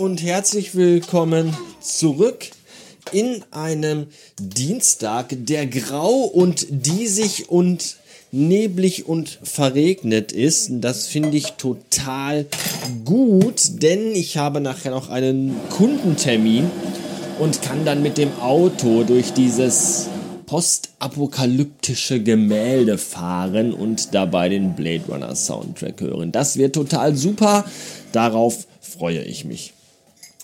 und 0.00 0.22
herzlich 0.22 0.74
willkommen 0.74 1.54
zurück 1.82 2.46
in 3.12 3.44
einem 3.50 4.06
Dienstag, 4.40 5.26
der 5.30 5.66
grau 5.66 6.22
und 6.22 6.66
diesig 6.70 7.50
und 7.50 7.96
neblig 8.32 9.06
und 9.06 9.38
verregnet 9.42 10.32
ist. 10.32 10.70
Das 10.80 11.06
finde 11.06 11.36
ich 11.36 11.52
total 11.52 12.46
gut, 13.04 13.82
denn 13.82 14.14
ich 14.14 14.38
habe 14.38 14.62
nachher 14.62 14.90
noch 14.90 15.10
einen 15.10 15.54
Kundentermin 15.68 16.70
und 17.38 17.60
kann 17.60 17.84
dann 17.84 18.02
mit 18.02 18.16
dem 18.16 18.32
Auto 18.40 19.04
durch 19.04 19.34
dieses 19.34 20.08
postapokalyptische 20.46 22.22
Gemälde 22.22 22.96
fahren 22.96 23.74
und 23.74 24.14
dabei 24.14 24.48
den 24.48 24.74
Blade 24.74 25.04
Runner 25.10 25.36
Soundtrack 25.36 26.00
hören. 26.00 26.32
Das 26.32 26.56
wird 26.56 26.74
total 26.74 27.14
super. 27.16 27.66
Darauf 28.12 28.66
freue 28.80 29.22
ich 29.22 29.44
mich. 29.44 29.74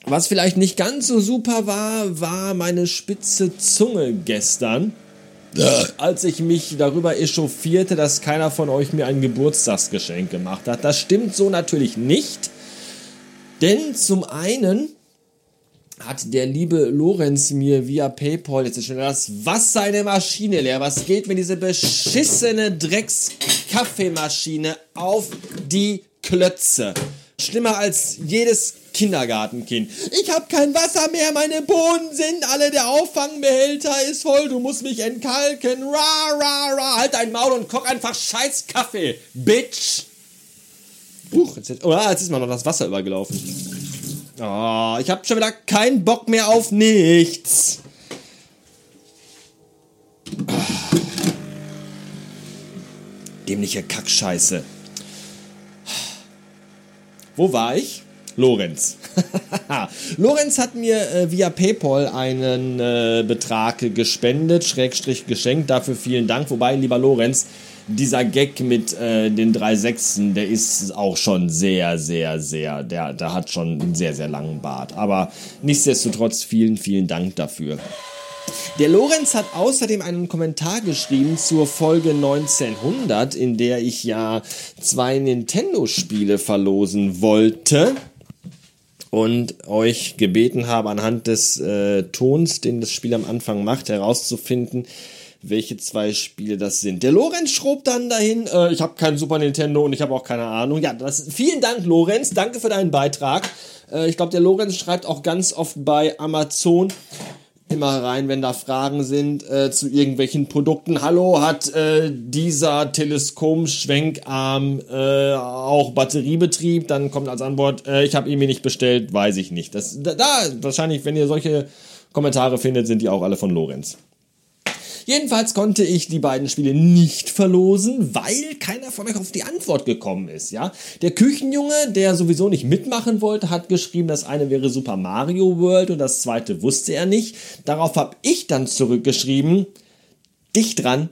Was 0.08 0.28
vielleicht 0.28 0.56
nicht 0.56 0.76
ganz 0.76 1.08
so 1.08 1.18
super 1.18 1.66
war, 1.66 2.20
war 2.20 2.54
meine 2.54 2.86
spitze 2.86 3.58
Zunge 3.58 4.12
gestern, 4.12 4.92
als 5.98 6.22
ich 6.22 6.38
mich 6.38 6.76
darüber 6.78 7.18
echauffierte, 7.18 7.96
dass 7.96 8.20
keiner 8.20 8.52
von 8.52 8.68
euch 8.68 8.92
mir 8.92 9.06
ein 9.06 9.20
Geburtstagsgeschenk 9.20 10.30
gemacht 10.30 10.68
hat. 10.68 10.84
Das 10.84 11.00
stimmt 11.00 11.34
so 11.34 11.50
natürlich 11.50 11.96
nicht. 11.96 12.50
Denn 13.60 13.96
zum 13.96 14.22
einen 14.22 14.90
hat 15.98 16.32
der 16.32 16.46
liebe 16.46 16.84
Lorenz 16.84 17.50
mir 17.50 17.88
via 17.88 18.08
PayPal 18.08 18.66
jetzt 18.66 18.84
schon 18.84 18.98
das 18.98 19.44
Wasser 19.44 19.88
in 19.88 19.94
der 19.94 20.04
Maschine 20.04 20.60
leer. 20.60 20.78
Was 20.78 21.04
geht 21.04 21.26
mir 21.26 21.34
diese 21.34 21.56
beschissene 21.56 22.70
Drecks-Kaffeemaschine 22.70 24.76
auf 24.94 25.30
die 25.68 26.04
Klötze? 26.22 26.94
Schlimmer 27.38 27.76
als 27.76 28.16
jedes 28.24 28.74
Kindergartenkind. 28.94 29.90
Ich 30.22 30.30
hab 30.30 30.48
kein 30.48 30.72
Wasser 30.74 31.10
mehr, 31.10 31.32
meine 31.32 31.60
Bohnen 31.62 32.14
sind 32.14 32.48
alle, 32.50 32.70
der 32.70 32.88
Auffangbehälter 32.88 33.94
ist 34.10 34.22
voll, 34.22 34.48
du 34.48 34.58
musst 34.58 34.82
mich 34.82 35.00
entkalken. 35.00 35.82
Ra, 35.82 36.38
ra, 36.38 36.74
ra. 36.74 36.96
Halt 36.96 37.12
dein 37.12 37.32
Maul 37.32 37.52
und 37.52 37.68
koch 37.68 37.84
einfach 37.84 38.14
scheiß 38.14 38.66
Kaffee, 38.68 39.18
Bitch. 39.34 40.04
Huch, 41.32 41.56
jetzt, 41.56 41.84
oh, 41.84 41.94
jetzt 42.08 42.22
ist 42.22 42.30
mal 42.30 42.38
noch 42.38 42.48
das 42.48 42.64
Wasser 42.64 42.86
übergelaufen. 42.86 43.38
Oh, 44.40 44.96
ich 45.00 45.10
hab 45.10 45.26
schon 45.26 45.36
wieder 45.36 45.52
keinen 45.52 46.04
Bock 46.04 46.28
mehr 46.28 46.48
auf 46.48 46.70
nichts. 46.72 47.80
Oh. 50.48 50.76
Dämliche 53.46 53.82
Kackscheiße. 53.82 54.64
Wo 57.36 57.52
war 57.52 57.76
ich? 57.76 58.02
Lorenz. 58.36 58.98
Lorenz 60.18 60.58
hat 60.58 60.74
mir 60.74 60.96
äh, 61.10 61.30
via 61.30 61.48
PayPal 61.48 62.08
einen 62.08 62.78
äh, 62.78 63.24
Betrag 63.26 63.94
gespendet, 63.94 64.64
Schrägstrich 64.64 65.26
geschenkt. 65.26 65.70
Dafür 65.70 65.94
vielen 65.94 66.26
Dank. 66.26 66.50
Wobei, 66.50 66.76
lieber 66.76 66.98
Lorenz, 66.98 67.46
dieser 67.88 68.24
Gag 68.24 68.60
mit 68.60 68.98
äh, 68.98 69.30
den 69.30 69.52
drei 69.52 69.76
Sechsen, 69.76 70.34
der 70.34 70.48
ist 70.48 70.94
auch 70.94 71.16
schon 71.16 71.48
sehr, 71.48 71.98
sehr, 71.98 72.40
sehr, 72.40 72.82
der, 72.82 73.12
der 73.12 73.32
hat 73.32 73.50
schon 73.50 73.80
einen 73.80 73.94
sehr, 73.94 74.14
sehr 74.14 74.28
langen 74.28 74.60
Bart. 74.60 74.92
Aber 74.94 75.32
nichtsdestotrotz 75.62 76.42
vielen, 76.42 76.76
vielen 76.76 77.06
Dank 77.06 77.36
dafür. 77.36 77.78
Der 78.78 78.88
Lorenz 78.88 79.34
hat 79.34 79.46
außerdem 79.54 80.02
einen 80.02 80.28
Kommentar 80.28 80.80
geschrieben 80.82 81.38
zur 81.38 81.66
Folge 81.66 82.10
1900, 82.10 83.34
in 83.34 83.56
der 83.56 83.78
ich 83.78 84.04
ja 84.04 84.42
zwei 84.80 85.18
Nintendo-Spiele 85.18 86.38
verlosen 86.38 87.22
wollte 87.22 87.94
und 89.10 89.66
euch 89.66 90.16
gebeten 90.18 90.66
habe, 90.66 90.90
anhand 90.90 91.26
des 91.26 91.58
äh, 91.58 92.02
Tons, 92.04 92.60
den 92.60 92.82
das 92.82 92.90
Spiel 92.90 93.14
am 93.14 93.24
Anfang 93.24 93.64
macht, 93.64 93.88
herauszufinden, 93.88 94.86
welche 95.40 95.76
zwei 95.78 96.12
Spiele 96.12 96.58
das 96.58 96.80
sind. 96.80 97.02
Der 97.02 97.12
Lorenz 97.12 97.50
schrob 97.52 97.84
dann 97.84 98.10
dahin, 98.10 98.46
äh, 98.46 98.72
ich 98.72 98.82
habe 98.82 98.94
kein 98.96 99.16
Super 99.16 99.38
Nintendo 99.38 99.84
und 99.84 99.92
ich 99.92 100.02
habe 100.02 100.12
auch 100.12 100.24
keine 100.24 100.44
Ahnung. 100.44 100.82
Ja, 100.82 100.92
das, 100.92 101.28
vielen 101.30 101.60
Dank, 101.60 101.86
Lorenz, 101.86 102.30
danke 102.30 102.60
für 102.60 102.68
deinen 102.68 102.90
Beitrag. 102.90 103.48
Äh, 103.90 104.08
ich 104.08 104.16
glaube, 104.16 104.32
der 104.32 104.40
Lorenz 104.40 104.76
schreibt 104.76 105.06
auch 105.06 105.22
ganz 105.22 105.52
oft 105.52 105.76
bei 105.82 106.18
Amazon 106.18 106.92
immer 107.68 108.02
rein, 108.02 108.28
wenn 108.28 108.42
da 108.42 108.52
Fragen 108.52 109.02
sind 109.02 109.48
äh, 109.48 109.70
zu 109.70 109.88
irgendwelchen 109.88 110.48
Produkten. 110.48 111.02
Hallo, 111.02 111.40
hat 111.40 111.74
äh, 111.74 112.12
dieser 112.12 112.92
Teleskop-Schwenkarm 112.92 114.80
äh, 114.88 115.34
auch 115.34 115.92
Batteriebetrieb? 115.92 116.86
Dann 116.88 117.10
kommt 117.10 117.28
als 117.28 117.42
Antwort, 117.42 117.86
äh, 117.86 118.04
ich 118.04 118.14
habe 118.14 118.30
ihn 118.30 118.38
mir 118.38 118.48
nicht 118.48 118.62
bestellt, 118.62 119.12
weiß 119.12 119.36
ich 119.38 119.50
nicht. 119.50 119.74
Das, 119.74 120.00
da, 120.00 120.14
da, 120.14 120.26
wahrscheinlich, 120.60 121.04
wenn 121.04 121.16
ihr 121.16 121.26
solche 121.26 121.66
Kommentare 122.12 122.58
findet, 122.58 122.86
sind 122.86 123.02
die 123.02 123.08
auch 123.08 123.22
alle 123.22 123.36
von 123.36 123.50
Lorenz. 123.50 123.98
Jedenfalls 125.06 125.54
konnte 125.54 125.84
ich 125.84 126.08
die 126.08 126.18
beiden 126.18 126.48
Spiele 126.48 126.74
nicht 126.74 127.30
verlosen, 127.30 128.12
weil 128.12 128.56
keiner 128.58 128.90
von 128.90 129.06
euch 129.06 129.14
auf 129.14 129.30
die 129.30 129.44
Antwort 129.44 129.86
gekommen 129.86 130.28
ist, 130.28 130.50
ja. 130.50 130.72
Der 131.00 131.12
Küchenjunge, 131.12 131.92
der 131.92 132.16
sowieso 132.16 132.48
nicht 132.48 132.64
mitmachen 132.64 133.20
wollte, 133.20 133.48
hat 133.48 133.68
geschrieben, 133.68 134.08
das 134.08 134.24
eine 134.24 134.50
wäre 134.50 134.68
Super 134.68 134.96
Mario 134.96 135.60
World 135.60 135.92
und 135.92 135.98
das 135.98 136.22
zweite 136.22 136.60
wusste 136.60 136.94
er 136.94 137.06
nicht. 137.06 137.36
Darauf 137.64 137.94
habe 137.94 138.16
ich 138.22 138.48
dann 138.48 138.66
zurückgeschrieben, 138.66 139.66
dicht 140.56 140.82
dran, 140.82 141.08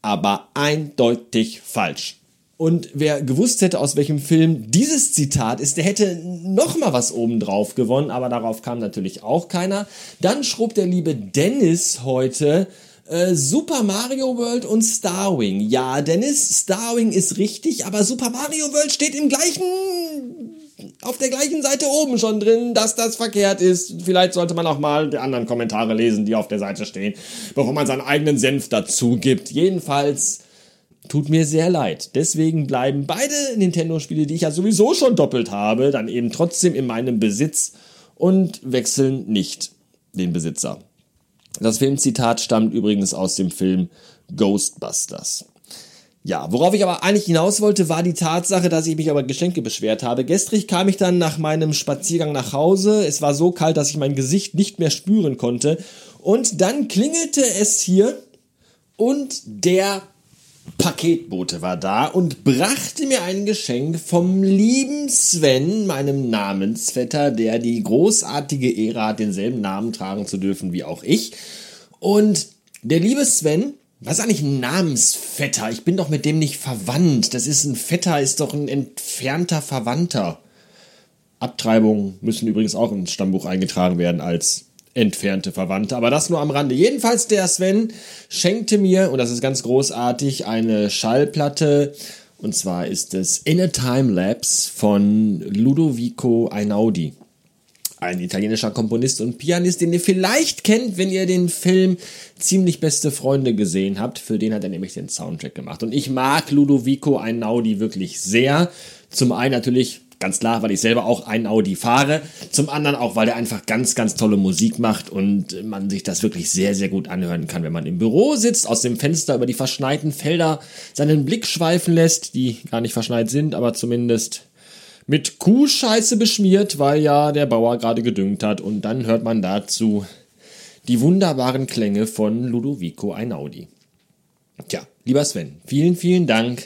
aber 0.00 0.48
eindeutig 0.54 1.60
falsch. 1.60 2.16
Und 2.56 2.88
wer 2.94 3.20
gewusst 3.20 3.60
hätte, 3.60 3.78
aus 3.78 3.94
welchem 3.94 4.20
Film 4.20 4.70
dieses 4.70 5.12
Zitat 5.12 5.60
ist, 5.60 5.76
der 5.76 5.84
hätte 5.84 6.18
noch 6.24 6.78
mal 6.78 6.94
was 6.94 7.12
obendrauf 7.12 7.74
gewonnen, 7.74 8.10
aber 8.10 8.30
darauf 8.30 8.62
kam 8.62 8.78
natürlich 8.78 9.22
auch 9.22 9.48
keiner. 9.48 9.86
Dann 10.22 10.44
schrob 10.44 10.72
der 10.74 10.86
liebe 10.86 11.14
Dennis 11.14 12.04
heute, 12.04 12.68
äh, 13.06 13.34
Super 13.34 13.82
Mario 13.82 14.36
World 14.36 14.64
und 14.64 14.82
Starwing. 14.82 15.60
Ja, 15.60 16.00
Dennis, 16.02 16.60
Starwing 16.60 17.12
ist 17.12 17.38
richtig, 17.38 17.86
aber 17.86 18.04
Super 18.04 18.30
Mario 18.30 18.72
World 18.72 18.92
steht 18.92 19.14
im 19.14 19.28
gleichen 19.28 19.62
auf 21.02 21.18
der 21.18 21.28
gleichen 21.28 21.62
Seite 21.62 21.86
oben 21.86 22.18
schon 22.18 22.40
drin, 22.40 22.74
dass 22.74 22.94
das 22.94 23.16
verkehrt 23.16 23.60
ist. 23.60 24.02
Vielleicht 24.02 24.34
sollte 24.34 24.54
man 24.54 24.66
auch 24.66 24.78
mal 24.78 25.08
die 25.08 25.18
anderen 25.18 25.46
Kommentare 25.46 25.94
lesen, 25.94 26.24
die 26.24 26.34
auf 26.34 26.48
der 26.48 26.58
Seite 26.58 26.84
stehen, 26.84 27.14
bevor 27.54 27.72
man 27.72 27.86
seinen 27.86 28.00
eigenen 28.00 28.38
Senf 28.38 28.68
dazu 28.68 29.16
gibt. 29.16 29.50
Jedenfalls 29.50 30.40
tut 31.08 31.28
mir 31.28 31.46
sehr 31.46 31.70
leid. 31.70 32.14
Deswegen 32.14 32.66
bleiben 32.66 33.06
beide 33.06 33.34
Nintendo-Spiele, 33.56 34.26
die 34.26 34.34
ich 34.34 34.40
ja 34.42 34.50
sowieso 34.50 34.94
schon 34.94 35.16
doppelt 35.16 35.50
habe, 35.50 35.90
dann 35.90 36.08
eben 36.08 36.32
trotzdem 36.32 36.74
in 36.74 36.86
meinem 36.86 37.20
Besitz 37.20 37.72
und 38.14 38.60
wechseln 38.64 39.26
nicht 39.26 39.72
den 40.12 40.32
Besitzer. 40.32 40.80
Das 41.60 41.78
Filmzitat 41.78 42.40
stammt 42.40 42.74
übrigens 42.74 43.14
aus 43.14 43.36
dem 43.36 43.50
Film 43.50 43.88
Ghostbusters. 44.34 45.44
Ja, 46.26 46.50
worauf 46.50 46.72
ich 46.72 46.82
aber 46.82 47.04
eigentlich 47.04 47.26
hinaus 47.26 47.60
wollte, 47.60 47.90
war 47.90 48.02
die 48.02 48.14
Tatsache, 48.14 48.70
dass 48.70 48.86
ich 48.86 48.96
mich 48.96 49.08
über 49.08 49.22
Geschenke 49.22 49.60
beschwert 49.60 50.02
habe. 50.02 50.24
Gestrig 50.24 50.66
kam 50.66 50.88
ich 50.88 50.96
dann 50.96 51.18
nach 51.18 51.36
meinem 51.36 51.74
Spaziergang 51.74 52.32
nach 52.32 52.54
Hause. 52.54 53.06
Es 53.06 53.20
war 53.20 53.34
so 53.34 53.52
kalt, 53.52 53.76
dass 53.76 53.90
ich 53.90 53.98
mein 53.98 54.14
Gesicht 54.14 54.54
nicht 54.54 54.78
mehr 54.78 54.90
spüren 54.90 55.36
konnte. 55.36 55.76
Und 56.20 56.62
dann 56.62 56.88
klingelte 56.88 57.42
es 57.42 57.80
hier 57.80 58.18
und 58.96 59.42
der 59.44 60.00
Paketbote 60.78 61.62
war 61.62 61.76
da 61.76 62.06
und 62.06 62.44
brachte 62.44 63.06
mir 63.06 63.22
ein 63.22 63.46
Geschenk 63.46 63.98
vom 63.98 64.42
lieben 64.42 65.08
Sven, 65.08 65.86
meinem 65.86 66.30
Namensvetter, 66.30 67.30
der 67.30 67.58
die 67.58 67.82
großartige 67.82 68.70
Ehre 68.70 69.06
hat, 69.06 69.18
denselben 69.18 69.60
Namen 69.60 69.92
tragen 69.92 70.26
zu 70.26 70.36
dürfen 70.36 70.72
wie 70.72 70.84
auch 70.84 71.02
ich. 71.02 71.32
Und 72.00 72.48
der 72.82 73.00
liebe 73.00 73.24
Sven, 73.24 73.74
was 74.00 74.18
ist 74.18 74.24
eigentlich 74.24 74.42
ein 74.42 74.60
Namensvetter? 74.60 75.70
Ich 75.70 75.84
bin 75.84 75.96
doch 75.96 76.08
mit 76.08 76.24
dem 76.24 76.38
nicht 76.38 76.58
verwandt. 76.58 77.32
Das 77.32 77.46
ist 77.46 77.64
ein 77.64 77.76
Vetter, 77.76 78.20
ist 78.20 78.40
doch 78.40 78.52
ein 78.52 78.68
entfernter 78.68 79.62
Verwandter. 79.62 80.40
Abtreibungen 81.40 82.18
müssen 82.20 82.48
übrigens 82.48 82.74
auch 82.74 82.92
ins 82.92 83.12
Stammbuch 83.12 83.44
eingetragen 83.44 83.98
werden 83.98 84.20
als 84.20 84.66
entfernte 84.94 85.52
Verwandte. 85.52 85.96
Aber 85.96 86.10
das 86.10 86.30
nur 86.30 86.40
am 86.40 86.50
Rande. 86.50 86.74
Jedenfalls 86.74 87.26
der 87.26 87.46
Sven 87.48 87.92
schenkte 88.28 88.78
mir, 88.78 89.10
und 89.10 89.18
das 89.18 89.30
ist 89.30 89.40
ganz 89.40 89.62
großartig, 89.62 90.46
eine 90.46 90.88
Schallplatte. 90.90 91.94
Und 92.38 92.54
zwar 92.54 92.86
ist 92.86 93.14
es 93.14 93.38
In 93.38 93.60
a 93.60 93.68
Time 93.68 94.12
Lapse 94.12 94.70
von 94.70 95.40
Ludovico 95.40 96.48
Einaudi. 96.48 97.14
Ein 97.98 98.20
italienischer 98.20 98.70
Komponist 98.70 99.22
und 99.22 99.38
Pianist, 99.38 99.80
den 99.80 99.92
ihr 99.92 100.00
vielleicht 100.00 100.62
kennt, 100.62 100.98
wenn 100.98 101.10
ihr 101.10 101.26
den 101.26 101.48
Film 101.48 101.96
Ziemlich 102.38 102.80
beste 102.80 103.10
Freunde 103.10 103.54
gesehen 103.54 103.98
habt. 103.98 104.18
Für 104.18 104.38
den 104.38 104.52
hat 104.52 104.62
er 104.62 104.68
nämlich 104.68 104.92
den 104.92 105.08
Soundtrack 105.08 105.54
gemacht. 105.54 105.82
Und 105.82 105.94
ich 105.94 106.10
mag 106.10 106.50
Ludovico 106.50 107.16
Einaudi 107.16 107.80
wirklich 107.80 108.20
sehr. 108.20 108.70
Zum 109.08 109.32
einen 109.32 109.52
natürlich 109.52 110.03
Ganz 110.24 110.38
klar, 110.38 110.62
weil 110.62 110.70
ich 110.70 110.80
selber 110.80 111.04
auch 111.04 111.26
einen 111.26 111.46
Audi 111.46 111.76
fahre. 111.76 112.22
Zum 112.50 112.70
anderen 112.70 112.96
auch, 112.96 113.14
weil 113.14 113.28
er 113.28 113.36
einfach 113.36 113.66
ganz, 113.66 113.94
ganz 113.94 114.14
tolle 114.14 114.38
Musik 114.38 114.78
macht 114.78 115.10
und 115.10 115.62
man 115.64 115.90
sich 115.90 116.02
das 116.02 116.22
wirklich 116.22 116.50
sehr, 116.50 116.74
sehr 116.74 116.88
gut 116.88 117.08
anhören 117.08 117.46
kann, 117.46 117.62
wenn 117.62 117.74
man 117.74 117.84
im 117.84 117.98
Büro 117.98 118.34
sitzt, 118.34 118.66
aus 118.66 118.80
dem 118.80 118.96
Fenster 118.96 119.34
über 119.34 119.44
die 119.44 119.52
verschneiten 119.52 120.12
Felder 120.12 120.60
seinen 120.94 121.26
Blick 121.26 121.44
schweifen 121.44 121.92
lässt, 121.92 122.32
die 122.32 122.56
gar 122.70 122.80
nicht 122.80 122.94
verschneit 122.94 123.28
sind, 123.28 123.54
aber 123.54 123.74
zumindest 123.74 124.46
mit 125.06 125.38
Kuhscheiße 125.38 126.16
beschmiert, 126.16 126.78
weil 126.78 127.02
ja 127.02 127.30
der 127.30 127.44
Bauer 127.44 127.76
gerade 127.76 128.00
gedüngt 128.02 128.42
hat. 128.42 128.62
Und 128.62 128.80
dann 128.80 129.04
hört 129.04 129.24
man 129.24 129.42
dazu 129.42 130.06
die 130.88 131.02
wunderbaren 131.02 131.66
Klänge 131.66 132.06
von 132.06 132.44
Ludovico 132.44 133.12
Einaudi. 133.12 133.68
Tja, 134.68 134.86
lieber 135.04 135.22
Sven, 135.22 135.56
vielen, 135.66 135.96
vielen 135.96 136.26
Dank 136.26 136.62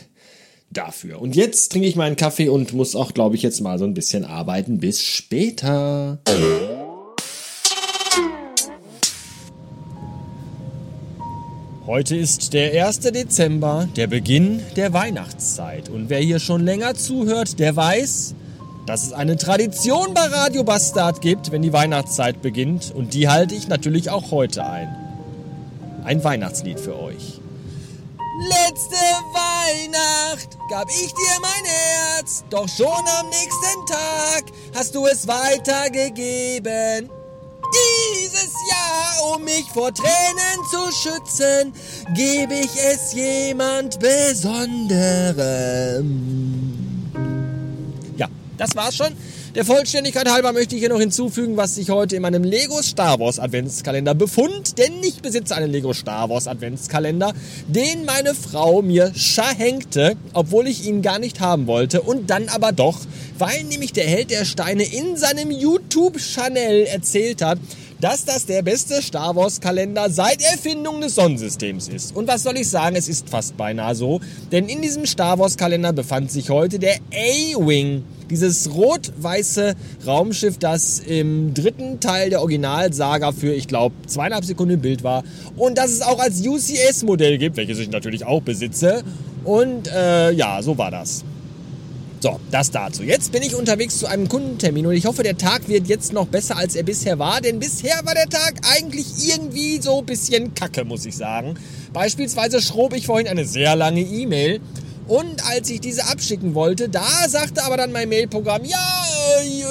dafür. 0.70 1.20
Und 1.20 1.36
jetzt 1.36 1.72
trinke 1.72 1.88
ich 1.88 1.96
meinen 1.96 2.16
Kaffee 2.16 2.48
und 2.48 2.72
muss 2.72 2.94
auch, 2.94 3.14
glaube 3.14 3.36
ich, 3.36 3.42
jetzt 3.42 3.60
mal 3.60 3.78
so 3.78 3.84
ein 3.84 3.94
bisschen 3.94 4.24
arbeiten. 4.24 4.78
Bis 4.78 5.02
später. 5.02 6.18
Heute 11.86 12.16
ist 12.16 12.52
der 12.52 12.86
1. 12.86 13.00
Dezember, 13.00 13.88
der 13.96 14.08
Beginn 14.08 14.60
der 14.76 14.92
Weihnachtszeit. 14.92 15.88
Und 15.88 16.10
wer 16.10 16.20
hier 16.20 16.38
schon 16.38 16.62
länger 16.62 16.94
zuhört, 16.94 17.58
der 17.58 17.74
weiß, 17.76 18.34
dass 18.84 19.04
es 19.04 19.12
eine 19.14 19.38
Tradition 19.38 20.12
bei 20.12 20.26
Radio 20.26 20.64
Bastard 20.64 21.22
gibt, 21.22 21.50
wenn 21.50 21.62
die 21.62 21.72
Weihnachtszeit 21.72 22.42
beginnt. 22.42 22.92
Und 22.94 23.14
die 23.14 23.28
halte 23.28 23.54
ich 23.54 23.68
natürlich 23.68 24.10
auch 24.10 24.30
heute 24.30 24.66
ein. 24.66 24.94
Ein 26.04 26.22
Weihnachtslied 26.22 26.78
für 26.78 26.98
euch. 27.00 27.40
Letzte 28.40 28.94
Weihnacht 28.94 30.56
gab 30.70 30.88
ich 30.88 31.12
dir 31.12 31.40
mein 31.42 31.64
Herz, 31.64 32.44
doch 32.48 32.68
schon 32.68 32.86
am 32.86 33.28
nächsten 33.30 33.86
Tag 33.88 34.44
hast 34.76 34.94
du 34.94 35.06
es 35.06 35.26
weitergegeben. 35.26 37.10
Dieses 37.74 38.52
Jahr, 38.70 39.34
um 39.34 39.42
mich 39.42 39.68
vor 39.74 39.92
Tränen 39.92 40.64
zu 40.70 40.92
schützen, 40.92 41.74
gebe 42.14 42.54
ich 42.54 42.70
es 42.76 43.12
jemand 43.12 43.98
Besonderem. 43.98 44.86
Ja, 48.16 48.28
das 48.56 48.76
war's 48.76 48.94
schon. 48.94 49.16
Der 49.54 49.64
Vollständigkeit 49.64 50.30
halber 50.30 50.52
möchte 50.52 50.74
ich 50.74 50.82
hier 50.82 50.90
noch 50.90 51.00
hinzufügen, 51.00 51.56
was 51.56 51.74
sich 51.74 51.88
heute 51.88 52.16
in 52.16 52.22
meinem 52.22 52.44
Lego 52.44 52.82
Star 52.82 53.18
Wars 53.18 53.38
Adventskalender 53.38 54.14
befund, 54.14 54.76
denn 54.76 55.02
ich 55.02 55.22
besitze 55.22 55.56
einen 55.56 55.72
Lego 55.72 55.94
Star 55.94 56.28
Wars 56.28 56.46
Adventskalender, 56.46 57.32
den 57.66 58.04
meine 58.04 58.34
Frau 58.34 58.82
mir 58.82 59.10
schenkte, 59.14 60.16
obwohl 60.34 60.66
ich 60.66 60.86
ihn 60.86 61.00
gar 61.00 61.18
nicht 61.18 61.40
haben 61.40 61.66
wollte. 61.66 62.02
Und 62.02 62.28
dann 62.28 62.50
aber 62.50 62.72
doch, 62.72 63.00
weil 63.38 63.64
nämlich 63.64 63.94
der 63.94 64.06
Held 64.06 64.30
der 64.30 64.44
Steine 64.44 64.84
in 64.84 65.16
seinem 65.16 65.50
YouTube-Channel 65.50 66.84
erzählt 66.84 67.40
hat, 67.40 67.58
dass 68.00 68.24
das 68.24 68.46
der 68.46 68.62
beste 68.62 69.02
Star 69.02 69.34
Wars 69.34 69.60
Kalender 69.60 70.10
seit 70.10 70.42
Erfindung 70.42 71.00
des 71.00 71.14
Sonnensystems 71.14 71.88
ist. 71.88 72.14
Und 72.14 72.28
was 72.28 72.42
soll 72.42 72.56
ich 72.56 72.68
sagen, 72.68 72.96
es 72.96 73.08
ist 73.08 73.28
fast 73.28 73.56
beinahe 73.56 73.94
so, 73.94 74.20
denn 74.52 74.68
in 74.68 74.82
diesem 74.82 75.06
Star 75.06 75.38
Wars 75.38 75.56
Kalender 75.56 75.92
befand 75.92 76.30
sich 76.30 76.50
heute 76.50 76.78
der 76.78 76.96
A-Wing. 77.12 78.04
Dieses 78.30 78.74
rot-weiße 78.74 79.74
Raumschiff, 80.06 80.58
das 80.58 80.98
im 80.98 81.54
dritten 81.54 81.98
Teil 81.98 82.28
der 82.28 82.40
Originalsaga 82.40 83.32
für, 83.32 83.54
ich 83.54 83.68
glaube, 83.68 83.94
zweieinhalb 84.06 84.44
Sekunden 84.44 84.74
im 84.74 84.80
Bild 84.82 85.02
war. 85.02 85.24
Und 85.56 85.78
das 85.78 85.92
es 85.92 86.02
auch 86.02 86.18
als 86.18 86.46
UCS-Modell 86.46 87.38
gibt, 87.38 87.56
welches 87.56 87.78
ich 87.78 87.90
natürlich 87.90 88.26
auch 88.26 88.42
besitze. 88.42 89.02
Und 89.44 89.88
äh, 89.88 90.30
ja, 90.32 90.60
so 90.60 90.76
war 90.76 90.90
das. 90.90 91.24
So, 92.20 92.40
das 92.50 92.72
dazu. 92.72 93.04
Jetzt 93.04 93.30
bin 93.30 93.44
ich 93.44 93.54
unterwegs 93.54 93.98
zu 93.98 94.08
einem 94.08 94.28
Kundentermin 94.28 94.86
und 94.86 94.94
ich 94.94 95.06
hoffe, 95.06 95.22
der 95.22 95.38
Tag 95.38 95.68
wird 95.68 95.86
jetzt 95.86 96.12
noch 96.12 96.26
besser, 96.26 96.56
als 96.56 96.74
er 96.74 96.82
bisher 96.82 97.20
war. 97.20 97.40
Denn 97.40 97.60
bisher 97.60 98.00
war 98.04 98.14
der 98.14 98.28
Tag 98.28 98.54
eigentlich 98.74 99.06
irgendwie 99.24 99.80
so 99.80 100.00
ein 100.00 100.06
bisschen 100.06 100.52
kacke, 100.54 100.84
muss 100.84 101.06
ich 101.06 101.16
sagen. 101.16 101.54
Beispielsweise 101.92 102.60
schrob 102.60 102.92
ich 102.94 103.06
vorhin 103.06 103.28
eine 103.28 103.44
sehr 103.44 103.76
lange 103.76 104.00
E-Mail. 104.00 104.58
Und 105.06 105.46
als 105.46 105.70
ich 105.70 105.80
diese 105.80 106.06
abschicken 106.06 106.54
wollte, 106.54 106.88
da 106.88 107.28
sagte 107.28 107.62
aber 107.62 107.76
dann 107.76 107.92
mein 107.92 108.08
Mailprogramm, 108.08 108.64
ja, 108.64 109.06
äh, 109.40 109.62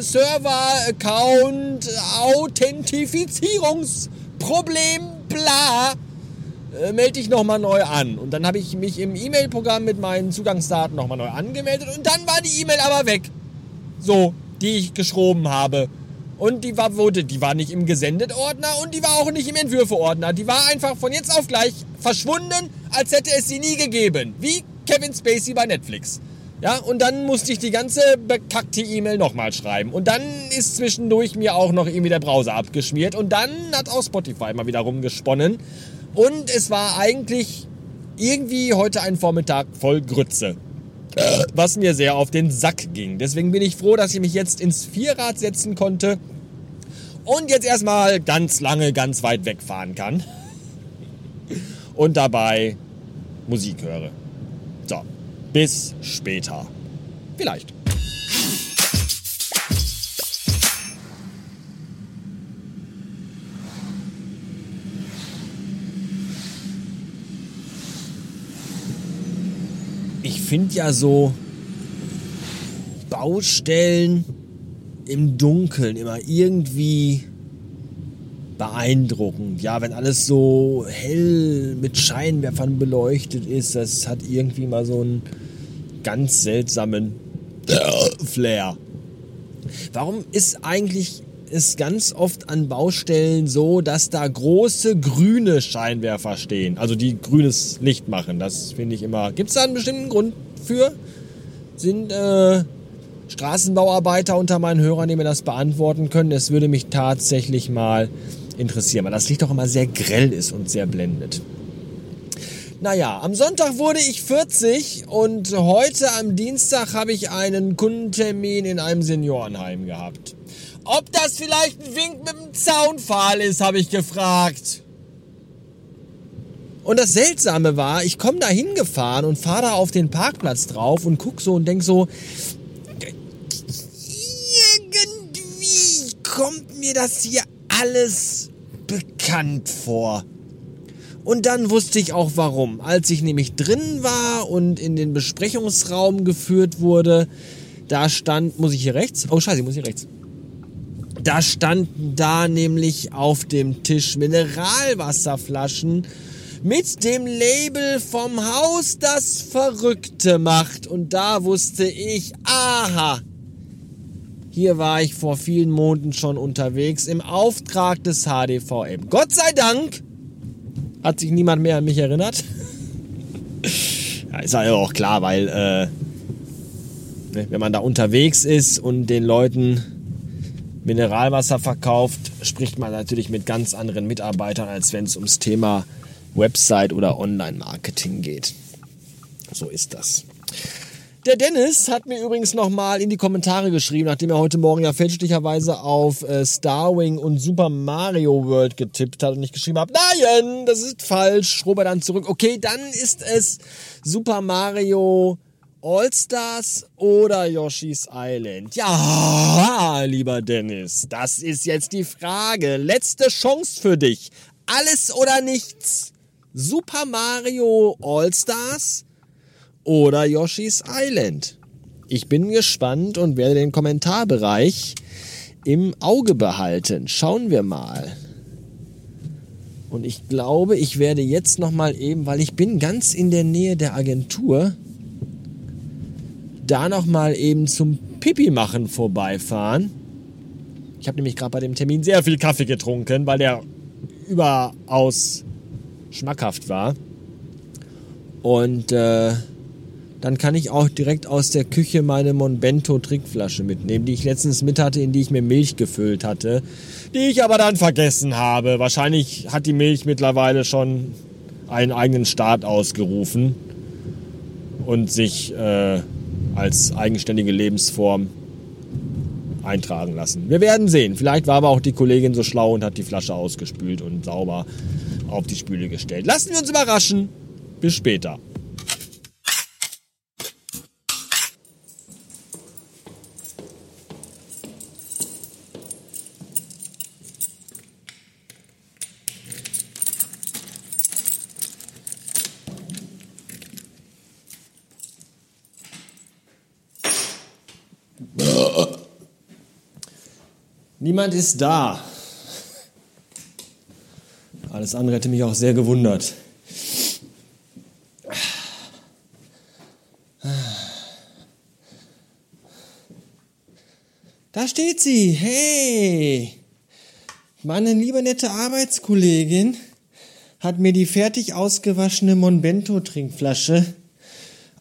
Server, 0.00 0.74
Account, 0.88 1.90
Authentifizierungsproblem, 2.20 5.02
bla 5.28 5.94
äh, 6.78 6.92
melde 6.92 7.12
dich 7.12 7.28
nochmal 7.28 7.58
neu 7.58 7.82
an. 7.82 8.18
Und 8.18 8.30
dann 8.30 8.46
habe 8.46 8.58
ich 8.58 8.76
mich 8.76 8.98
im 8.98 9.16
E-Mail-Programm 9.16 9.84
mit 9.84 10.00
meinen 10.00 10.32
Zugangsdaten 10.32 10.96
nochmal 10.96 11.18
neu 11.18 11.28
angemeldet 11.28 11.88
und 11.96 12.06
dann 12.06 12.26
war 12.26 12.40
die 12.42 12.60
E-Mail 12.60 12.78
aber 12.80 13.06
weg. 13.06 13.22
So, 14.00 14.34
die 14.60 14.78
ich 14.78 14.94
geschroben 14.94 15.48
habe. 15.48 15.88
Und 16.38 16.64
die 16.64 16.76
war, 16.76 16.96
wurde, 16.96 17.24
die 17.24 17.40
war 17.42 17.54
nicht 17.54 17.70
im 17.70 17.84
Gesendet-Ordner 17.84 18.68
und 18.82 18.94
die 18.94 19.02
war 19.02 19.10
auch 19.18 19.30
nicht 19.30 19.48
im 19.48 19.56
Entwürfe-Ordner. 19.56 20.32
Die 20.32 20.46
war 20.46 20.68
einfach 20.68 20.96
von 20.96 21.12
jetzt 21.12 21.36
auf 21.36 21.46
gleich 21.46 21.74
verschwunden, 21.98 22.70
als 22.92 23.12
hätte 23.12 23.30
es 23.36 23.46
sie 23.46 23.58
nie 23.58 23.76
gegeben. 23.76 24.34
Wie 24.40 24.64
Kevin 24.86 25.12
Spacey 25.12 25.52
bei 25.52 25.66
Netflix. 25.66 26.20
Ja, 26.62 26.76
und 26.76 27.00
dann 27.00 27.24
musste 27.24 27.52
ich 27.52 27.58
die 27.58 27.70
ganze 27.70 28.00
bekackte 28.18 28.82
E-Mail 28.82 29.16
nochmal 29.16 29.52
schreiben. 29.52 29.92
Und 29.92 30.08
dann 30.08 30.22
ist 30.56 30.76
zwischendurch 30.76 31.34
mir 31.34 31.54
auch 31.54 31.72
noch 31.72 31.86
irgendwie 31.86 32.10
der 32.10 32.20
Browser 32.20 32.54
abgeschmiert. 32.54 33.14
Und 33.14 33.30
dann 33.30 33.50
hat 33.74 33.88
auch 33.88 34.02
Spotify 34.02 34.52
mal 34.52 34.66
wieder 34.66 34.80
rumgesponnen. 34.80 35.58
Und 36.14 36.50
es 36.54 36.70
war 36.70 36.98
eigentlich 36.98 37.66
irgendwie 38.16 38.74
heute 38.74 39.02
ein 39.02 39.16
Vormittag 39.16 39.66
voll 39.78 40.00
Grütze. 40.00 40.56
Was 41.54 41.76
mir 41.76 41.94
sehr 41.94 42.14
auf 42.14 42.30
den 42.30 42.50
Sack 42.50 42.94
ging. 42.94 43.18
Deswegen 43.18 43.50
bin 43.50 43.62
ich 43.62 43.76
froh, 43.76 43.96
dass 43.96 44.14
ich 44.14 44.20
mich 44.20 44.32
jetzt 44.32 44.60
ins 44.60 44.84
Vierrad 44.84 45.38
setzen 45.38 45.74
konnte 45.74 46.18
und 47.24 47.50
jetzt 47.50 47.66
erstmal 47.66 48.20
ganz 48.20 48.60
lange, 48.60 48.92
ganz 48.92 49.22
weit 49.22 49.44
wegfahren 49.44 49.94
kann. 49.94 50.22
Und 51.94 52.16
dabei 52.16 52.76
Musik 53.46 53.82
höre. 53.82 54.10
So, 54.86 55.02
bis 55.52 55.94
später. 56.00 56.66
Vielleicht. 57.36 57.74
Ich 70.22 70.40
finde 70.40 70.74
ja 70.74 70.92
so 70.92 71.32
Baustellen 73.08 74.24
im 75.06 75.36
Dunkeln 75.38 75.96
immer 75.96 76.18
irgendwie 76.26 77.24
beeindruckend. 78.58 79.62
Ja, 79.62 79.80
wenn 79.80 79.92
alles 79.92 80.26
so 80.26 80.84
hell 80.88 81.74
mit 81.80 81.96
Scheinwerfern 81.96 82.78
beleuchtet 82.78 83.46
ist, 83.46 83.74
das 83.74 84.06
hat 84.06 84.18
irgendwie 84.28 84.66
mal 84.66 84.84
so 84.84 85.00
einen 85.00 85.22
ganz 86.02 86.42
seltsamen 86.42 87.12
Flair. 88.24 88.76
Warum 89.92 90.24
ist 90.32 90.64
eigentlich 90.64 91.22
ist 91.50 91.76
ganz 91.76 92.12
oft 92.12 92.48
an 92.48 92.68
Baustellen 92.68 93.46
so, 93.46 93.80
dass 93.80 94.08
da 94.08 94.26
große 94.26 94.96
grüne 94.96 95.60
Scheinwerfer 95.60 96.36
stehen, 96.36 96.78
also 96.78 96.94
die 96.94 97.20
grünes 97.20 97.78
Licht 97.80 98.08
machen. 98.08 98.38
Das 98.38 98.72
finde 98.72 98.94
ich 98.94 99.02
immer. 99.02 99.32
Gibt 99.32 99.50
es 99.50 99.54
da 99.54 99.64
einen 99.64 99.74
bestimmten 99.74 100.08
Grund 100.08 100.34
für? 100.64 100.92
Sind 101.76 102.12
äh, 102.12 102.64
Straßenbauarbeiter 103.28 104.38
unter 104.38 104.58
meinen 104.58 104.80
Hörern, 104.80 105.08
die 105.08 105.16
mir 105.16 105.24
das 105.24 105.42
beantworten 105.42 106.08
können? 106.08 106.30
Es 106.32 106.50
würde 106.50 106.68
mich 106.68 106.86
tatsächlich 106.86 107.68
mal 107.68 108.08
interessieren, 108.56 109.04
weil 109.04 109.12
das 109.12 109.28
Licht 109.28 109.42
auch 109.42 109.50
immer 109.50 109.66
sehr 109.66 109.86
grell 109.86 110.32
ist 110.32 110.52
und 110.52 110.70
sehr 110.70 110.86
blendet. 110.86 111.40
Naja, 112.82 113.20
am 113.20 113.34
Sonntag 113.34 113.76
wurde 113.76 113.98
ich 113.98 114.22
40 114.22 115.04
und 115.08 115.54
heute 115.54 116.06
am 116.18 116.34
Dienstag 116.34 116.94
habe 116.94 117.12
ich 117.12 117.30
einen 117.30 117.76
Kundentermin 117.76 118.64
in 118.64 118.78
einem 118.78 119.02
Seniorenheim 119.02 119.84
gehabt. 119.84 120.34
Ob 120.84 121.12
das 121.12 121.34
vielleicht 121.34 121.82
ein 121.82 121.94
Wink 121.94 122.18
mit 122.24 122.32
dem 122.32 122.54
Zaunpfahl 122.54 123.40
ist, 123.40 123.60
habe 123.60 123.78
ich 123.78 123.90
gefragt. 123.90 124.82
Und 126.82 126.98
das 126.98 127.12
Seltsame 127.12 127.76
war, 127.76 128.02
ich 128.04 128.18
komme 128.18 128.38
da 128.38 128.48
hingefahren 128.48 129.24
und 129.24 129.38
fahre 129.38 129.62
da 129.62 129.72
auf 129.72 129.90
den 129.90 130.10
Parkplatz 130.10 130.66
drauf 130.66 131.04
und 131.04 131.18
guck 131.18 131.40
so 131.40 131.54
und 131.54 131.66
denk 131.66 131.82
so, 131.82 132.08
irgendwie 134.92 136.16
kommt 136.22 136.78
mir 136.78 136.94
das 136.94 137.22
hier 137.22 137.42
alles 137.68 138.50
bekannt 138.86 139.68
vor. 139.68 140.24
Und 141.22 141.46
dann 141.46 141.70
wusste 141.70 141.98
ich 141.98 142.12
auch 142.12 142.32
warum. 142.34 142.80
Als 142.80 143.10
ich 143.10 143.22
nämlich 143.22 143.54
drin 143.54 144.02
war 144.02 144.48
und 144.50 144.80
in 144.80 144.96
den 144.96 145.12
Besprechungsraum 145.12 146.24
geführt 146.24 146.80
wurde, 146.80 147.28
da 147.88 148.08
stand, 148.08 148.58
muss 148.58 148.72
ich 148.72 148.82
hier 148.82 148.94
rechts? 148.94 149.26
Oh 149.30 149.38
scheiße, 149.38 149.58
ich 149.58 149.64
muss 149.64 149.74
hier 149.74 149.86
rechts. 149.86 150.06
Da 151.22 151.42
standen 151.42 152.14
da 152.16 152.48
nämlich 152.48 153.12
auf 153.12 153.44
dem 153.44 153.82
Tisch 153.82 154.16
Mineralwasserflaschen 154.16 156.06
mit 156.62 157.04
dem 157.04 157.26
Label 157.26 158.00
vom 158.00 158.40
Haus, 158.40 158.98
das 158.98 159.40
Verrückte 159.42 160.38
macht. 160.38 160.86
Und 160.86 161.12
da 161.12 161.44
wusste 161.44 161.84
ich, 161.86 162.32
aha, 162.44 163.20
hier 164.50 164.78
war 164.78 165.02
ich 165.02 165.14
vor 165.14 165.36
vielen 165.36 165.70
Monaten 165.70 166.12
schon 166.12 166.36
unterwegs 166.36 167.06
im 167.06 167.20
Auftrag 167.20 168.02
des 168.04 168.24
HDVM. 168.24 169.08
Gott 169.08 169.32
sei 169.32 169.52
Dank 169.54 170.02
hat 171.02 171.20
sich 171.20 171.30
niemand 171.30 171.62
mehr 171.62 171.78
an 171.78 171.84
mich 171.84 171.98
erinnert. 171.98 172.44
ja, 174.32 174.40
ist 174.40 174.54
ja 174.54 174.72
auch 174.72 174.92
klar, 174.92 175.22
weil 175.22 175.48
äh, 175.48 175.88
Ne, 177.32 177.46
wenn 177.48 177.60
man 177.60 177.72
da 177.72 177.78
unterwegs 177.78 178.44
ist 178.44 178.78
und 178.78 179.06
den 179.06 179.22
Leuten 179.22 179.82
Mineralwasser 180.84 181.58
verkauft, 181.58 182.18
spricht 182.42 182.78
man 182.78 182.92
natürlich 182.92 183.28
mit 183.28 183.46
ganz 183.46 183.74
anderen 183.74 184.06
Mitarbeitern, 184.06 184.68
als 184.68 184.92
wenn 184.92 185.04
es 185.04 185.16
ums 185.16 185.38
Thema 185.38 185.84
Website 186.34 186.92
oder 186.92 187.18
Online-Marketing 187.18 188.22
geht. 188.22 188.54
So 189.52 189.68
ist 189.68 189.94
das. 189.94 190.24
Der 191.26 191.36
Dennis 191.36 191.88
hat 191.88 192.06
mir 192.06 192.22
übrigens 192.22 192.54
nochmal 192.54 193.02
in 193.02 193.10
die 193.10 193.18
Kommentare 193.18 193.70
geschrieben, 193.70 194.06
nachdem 194.06 194.30
er 194.30 194.38
heute 194.38 194.56
Morgen 194.56 194.84
ja 194.84 194.94
fälschlicherweise 194.94 195.80
auf 195.80 196.22
äh, 196.22 196.46
Starwing 196.46 197.18
und 197.18 197.38
Super 197.38 197.68
Mario 197.68 198.46
World 198.46 198.78
getippt 198.78 199.22
hat 199.22 199.36
und 199.36 199.42
ich 199.42 199.52
geschrieben 199.52 199.78
habe, 199.78 199.92
nein, 199.92 200.64
das 200.64 200.80
ist 200.80 201.02
falsch, 201.02 201.50
schrob 201.50 201.76
er 201.78 201.84
dann 201.84 202.00
zurück. 202.00 202.26
Okay, 202.26 202.58
dann 202.58 202.80
ist 202.90 203.22
es 203.22 203.58
Super 204.02 204.40
Mario 204.40 205.36
All-Stars 205.82 206.86
oder 206.96 207.46
Yoshi's 207.46 208.06
Island? 208.12 208.74
Ja, 208.76 210.02
lieber 210.06 210.42
Dennis, 210.42 211.06
das 211.08 211.38
ist 211.38 211.64
jetzt 211.64 211.92
die 211.92 212.04
Frage. 212.04 212.76
Letzte 212.76 213.28
Chance 213.28 213.80
für 213.80 213.96
dich. 213.96 214.30
Alles 214.66 215.14
oder 215.14 215.40
nichts. 215.40 216.12
Super 216.52 217.06
Mario 217.06 217.96
All-Stars 218.02 219.06
oder 219.84 220.26
Yoshi's 220.26 220.82
Island? 220.86 221.58
Ich 222.08 222.28
bin 222.28 222.50
gespannt 222.50 223.16
und 223.16 223.38
werde 223.38 223.54
den 223.54 223.72
Kommentarbereich 223.72 224.96
im 225.64 225.94
Auge 226.00 226.34
behalten. 226.34 227.08
Schauen 227.08 227.48
wir 227.48 227.62
mal. 227.62 228.16
Und 229.88 230.04
ich 230.04 230.28
glaube, 230.28 230.76
ich 230.76 230.98
werde 230.98 231.22
jetzt 231.22 231.58
noch 231.58 231.70
mal 231.70 231.96
eben, 231.96 232.26
weil 232.26 232.40
ich 232.40 232.54
bin 232.54 232.78
ganz 232.78 233.14
in 233.14 233.30
der 233.30 233.44
Nähe 233.44 233.76
der 233.76 233.94
Agentur, 233.94 234.74
da 236.70 236.88
noch 236.88 237.06
mal 237.06 237.34
eben 237.34 237.66
zum 237.66 237.98
Pipi 238.20 238.50
machen 238.50 238.86
vorbeifahren. 238.86 239.90
Ich 241.00 241.08
habe 241.08 241.16
nämlich 241.16 241.36
gerade 241.36 241.50
bei 241.50 241.60
dem 241.60 241.74
Termin 241.74 242.02
sehr 242.02 242.22
viel 242.22 242.38
Kaffee 242.38 242.66
getrunken, 242.66 243.26
weil 243.26 243.38
der 243.38 243.62
überaus 244.28 245.44
schmackhaft 246.10 246.68
war. 246.68 246.94
Und 248.42 248.92
äh, 248.92 249.32
dann 250.20 250.38
kann 250.38 250.54
ich 250.54 250.70
auch 250.70 250.88
direkt 250.88 251.26
aus 251.26 251.50
der 251.50 251.64
Küche 251.64 252.02
meine 252.02 252.34
Monbento 252.34 252.98
Trinkflasche 252.98 253.64
mitnehmen, 253.64 254.04
die 254.04 254.12
ich 254.12 254.24
letztens 254.24 254.62
mit 254.62 254.78
hatte, 254.78 255.00
in 255.00 255.12
die 255.12 255.22
ich 255.22 255.30
mir 255.30 255.42
Milch 255.42 255.76
gefüllt 255.76 256.24
hatte, 256.24 256.62
die 257.14 257.30
ich 257.30 257.42
aber 257.42 257.58
dann 257.58 257.76
vergessen 257.76 258.36
habe. 258.36 258.78
Wahrscheinlich 258.78 259.48
hat 259.50 259.66
die 259.66 259.72
Milch 259.72 260.04
mittlerweile 260.04 260.64
schon 260.64 261.12
einen 261.68 261.92
eigenen 261.92 262.26
Start 262.26 262.64
ausgerufen 262.64 263.54
und 264.84 265.10
sich 265.10 265.54
äh, 265.54 266.00
als 266.54 266.94
eigenständige 266.96 267.52
Lebensform 267.52 268.28
eintragen 269.62 270.14
lassen. 270.14 270.48
Wir 270.48 270.60
werden 270.60 270.88
sehen. 270.88 271.16
Vielleicht 271.16 271.46
war 271.46 271.56
aber 271.56 271.68
auch 271.68 271.80
die 271.80 271.92
Kollegin 271.92 272.34
so 272.34 272.42
schlau 272.42 272.74
und 272.74 272.84
hat 272.84 272.96
die 272.96 273.02
Flasche 273.02 273.34
ausgespült 273.34 274.00
und 274.02 274.24
sauber 274.24 274.66
auf 275.28 275.46
die 275.46 275.54
Spüle 275.56 275.88
gestellt. 275.88 276.26
Lassen 276.26 276.50
wir 276.50 276.58
uns 276.58 276.70
überraschen. 276.70 277.28
Bis 277.80 277.94
später. 277.94 278.38
Niemand 301.10 301.34
ist 301.34 301.60
da. 301.60 302.00
Alles 304.70 304.94
andere 304.94 305.16
hätte 305.16 305.28
mich 305.28 305.42
auch 305.42 305.54
sehr 305.54 305.74
gewundert. 305.74 306.34
Da 314.52 314.68
steht 314.68 315.00
sie. 315.00 315.32
Hey! 315.32 316.54
Meine 317.64 317.92
liebe 317.92 318.22
nette 318.22 318.48
Arbeitskollegin 318.52 319.76
hat 320.60 320.78
mir 320.78 320.92
die 320.92 321.06
fertig 321.06 321.54
ausgewaschene 321.54 322.36
Monbento-Trinkflasche 322.36 323.84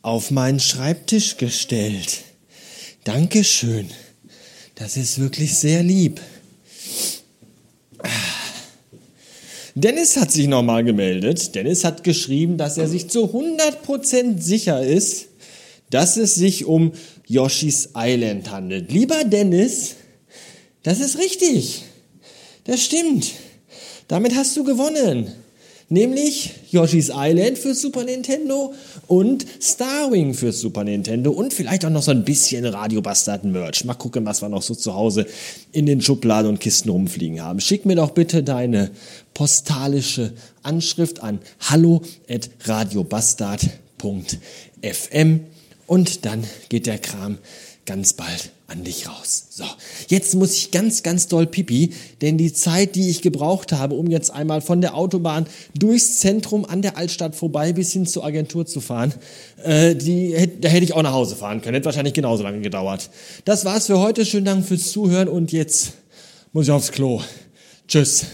auf 0.04 0.30
meinen 0.30 0.60
Schreibtisch 0.60 1.38
gestellt. 1.38 2.20
Dankeschön. 3.04 3.90
Das 4.80 4.96
ist 4.96 5.20
wirklich 5.20 5.58
sehr 5.58 5.84
lieb. 5.84 6.22
Dennis 9.76 10.16
hat 10.16 10.32
sich 10.32 10.48
nochmal 10.48 10.86
gemeldet. 10.86 11.54
Dennis 11.54 11.84
hat 11.84 12.06
geschrieben, 12.06 12.58
dass 12.58 12.78
er 12.78 12.88
sich 12.88 13.10
zu 13.10 13.26
100% 13.26 14.42
sicher 14.42 14.82
ist, 14.82 15.28
dass 15.90 16.16
es 16.16 16.36
sich 16.36 16.64
um 16.64 16.94
Yoshi's 17.28 17.90
Island 17.96 18.50
handelt. 18.52 18.92
Lieber 18.92 19.26
Dennis, 19.26 19.96
das 20.84 21.02
ist 21.02 21.18
richtig. 21.18 21.84
Das 22.64 22.82
stimmt. 22.82 23.32
Damit 24.08 24.34
hast 24.34 24.56
du 24.56 24.64
gewonnen 24.64 25.34
nämlich 25.90 26.52
Yoshi's 26.72 27.12
Island 27.14 27.58
für 27.58 27.74
Super 27.74 28.04
Nintendo 28.04 28.74
und 29.08 29.46
Starwing 29.62 30.34
für 30.34 30.52
Super 30.52 30.84
Nintendo 30.84 31.32
und 31.32 31.54
vielleicht 31.54 31.86
auch 31.86 31.90
noch 31.90 32.04
so 32.04 32.12
ein 32.12 32.24
bisschen 32.24 32.66
Radio 32.66 33.02
Bastard 33.02 33.44
Merch. 33.44 33.86
Mal 33.86 33.96
gucken, 33.96 34.26
was 34.26 34.42
wir 34.42 34.50
noch 34.50 34.62
so 34.62 34.76
zu 34.76 34.94
Hause 34.94 35.26
in 35.72 35.86
den 35.86 36.02
Schubladen 36.02 36.50
und 36.50 36.60
Kisten 36.60 36.90
rumfliegen 36.90 37.44
haben. 37.44 37.60
Schick 37.60 37.86
mir 37.86 37.96
doch 37.96 38.12
bitte 38.12 38.44
deine 38.44 38.92
postalische 39.34 40.34
Anschrift 40.64 41.24
an 41.24 41.40
hallo 41.60 42.02
at 42.30 42.50
radiobastard.fm 42.66 45.40
und 45.88 46.26
dann 46.26 46.44
geht 46.70 46.86
der 46.86 47.00
Kram 47.00 47.40
ganz 47.86 48.14
bald 48.14 48.52
an 48.70 48.84
dich 48.84 49.08
raus. 49.08 49.48
So, 49.50 49.66
jetzt 50.08 50.36
muss 50.36 50.54
ich 50.56 50.72
ganz, 50.72 51.04
ganz 51.04 51.28
doll 51.28 51.48
pipi, 51.48 51.94
denn 52.22 52.38
die 52.38 52.54
Zeit, 52.54 52.96
die 52.96 53.10
ich 53.10 53.22
gebraucht 53.22 53.72
habe, 53.72 53.96
um 53.96 54.10
jetzt 54.10 54.32
einmal 54.32 54.62
von 54.62 54.82
der 54.82 54.96
Autobahn 54.96 55.48
durchs 55.78 56.20
Zentrum 56.20 56.66
an 56.66 56.82
der 56.82 56.98
Altstadt 56.98 57.36
vorbei 57.36 57.74
bis 57.74 57.92
hin 57.92 58.06
zur 58.06 58.26
Agentur 58.26 58.66
zu 58.66 58.82
fahren, 58.82 59.14
äh, 59.64 59.96
die, 59.96 60.36
da 60.62 60.70
hätte 60.70 60.84
ich 60.84 60.94
auch 60.94 61.04
nach 61.04 61.14
Hause 61.14 61.36
fahren 61.36 61.62
können. 61.62 61.76
Hätte 61.76 61.86
wahrscheinlich 61.86 62.14
genauso 62.14 62.44
lange 62.44 62.62
gedauert. 62.62 63.10
Das 63.46 63.66
war's 63.66 63.88
für 63.88 64.00
heute. 64.00 64.26
Schönen 64.26 64.46
Dank 64.46 64.66
fürs 64.66 64.92
Zuhören 64.92 65.28
und 65.28 65.52
jetzt 65.52 65.94
muss 66.54 66.66
ich 66.66 66.72
aufs 66.72 66.92
Klo. 66.92 67.22
Tschüss. 67.88 68.26